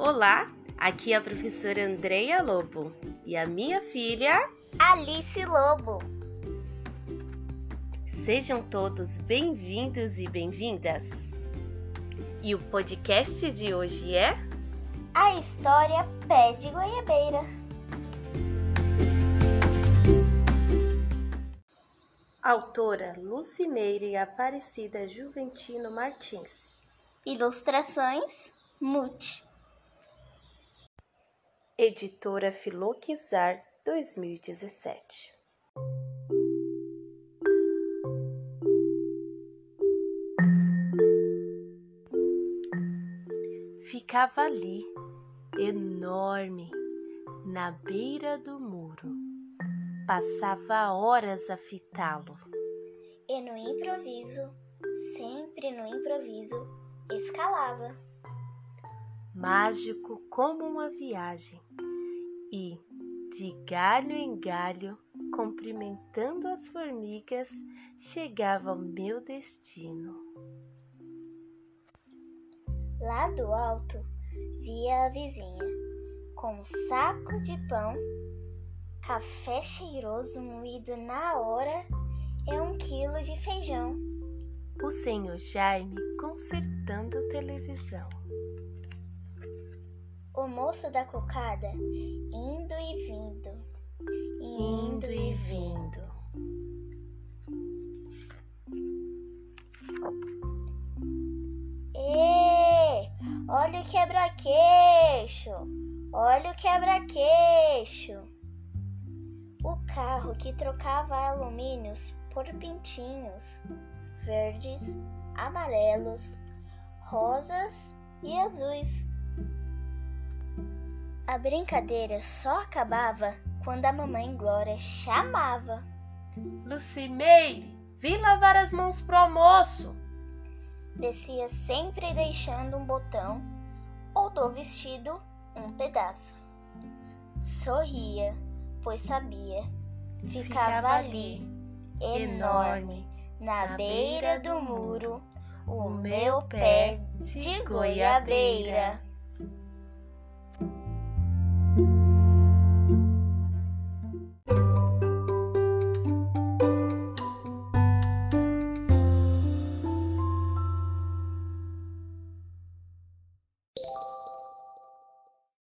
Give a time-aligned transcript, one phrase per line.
[0.00, 2.92] Olá, aqui é a professora Andreia Lobo
[3.26, 5.98] e a minha filha Alice Lobo.
[8.06, 11.10] Sejam todos bem-vindos e bem-vindas.
[12.40, 14.38] E o podcast de hoje é
[15.12, 17.44] A História Pé de Goiabeira.
[22.40, 26.76] Autora Lucimeire Aparecida Juventino Martins.
[27.26, 29.47] Ilustrações Mute.
[31.80, 35.32] Editora Filoquizar 2017.
[43.84, 44.84] Ficava ali,
[45.56, 46.68] enorme,
[47.46, 49.14] na beira do muro.
[50.04, 52.36] Passava horas a fitá-lo.
[53.28, 54.52] E no improviso,
[55.16, 56.56] sempre no improviso,
[57.12, 57.96] escalava.
[59.32, 61.67] Mágico como uma viagem.
[62.50, 62.80] E,
[63.30, 64.96] de galho em galho,
[65.34, 67.50] cumprimentando as formigas,
[67.98, 70.14] chegava ao meu destino.
[73.00, 73.98] Lá do alto,
[74.60, 75.64] via a vizinha,
[76.34, 77.94] com um saco de pão,
[79.06, 81.84] café cheiroso moído na hora
[82.50, 83.94] e um quilo de feijão.
[84.82, 88.08] O senhor Jaime consertando televisão.
[90.38, 91.66] O moço da cocada
[92.32, 93.50] indo e vindo,
[94.40, 96.00] Indo e vindo.
[101.92, 103.10] Ê,
[103.48, 105.50] olha o quebra-queixo!
[106.12, 108.22] Olha o quebra-queixo!
[109.64, 113.60] O carro que trocava alumínios por pintinhos
[114.24, 114.82] verdes,
[115.36, 116.38] amarelos,
[117.00, 119.07] rosas e azuis.
[121.28, 125.84] A brincadeira só acabava quando a mamãe Glória chamava.
[126.64, 129.94] Lucimeire, vim lavar as mãos pro almoço.
[130.96, 133.42] Descia sempre deixando um botão
[134.14, 135.20] ou do vestido
[135.54, 136.34] um pedaço.
[137.42, 138.34] Sorria,
[138.82, 139.64] pois sabia,
[140.28, 141.46] ficava ali,
[142.00, 143.06] enorme,
[143.38, 145.22] na beira do muro,
[145.66, 148.98] o meu pé de goiabeira.
[151.78, 152.07] thank you.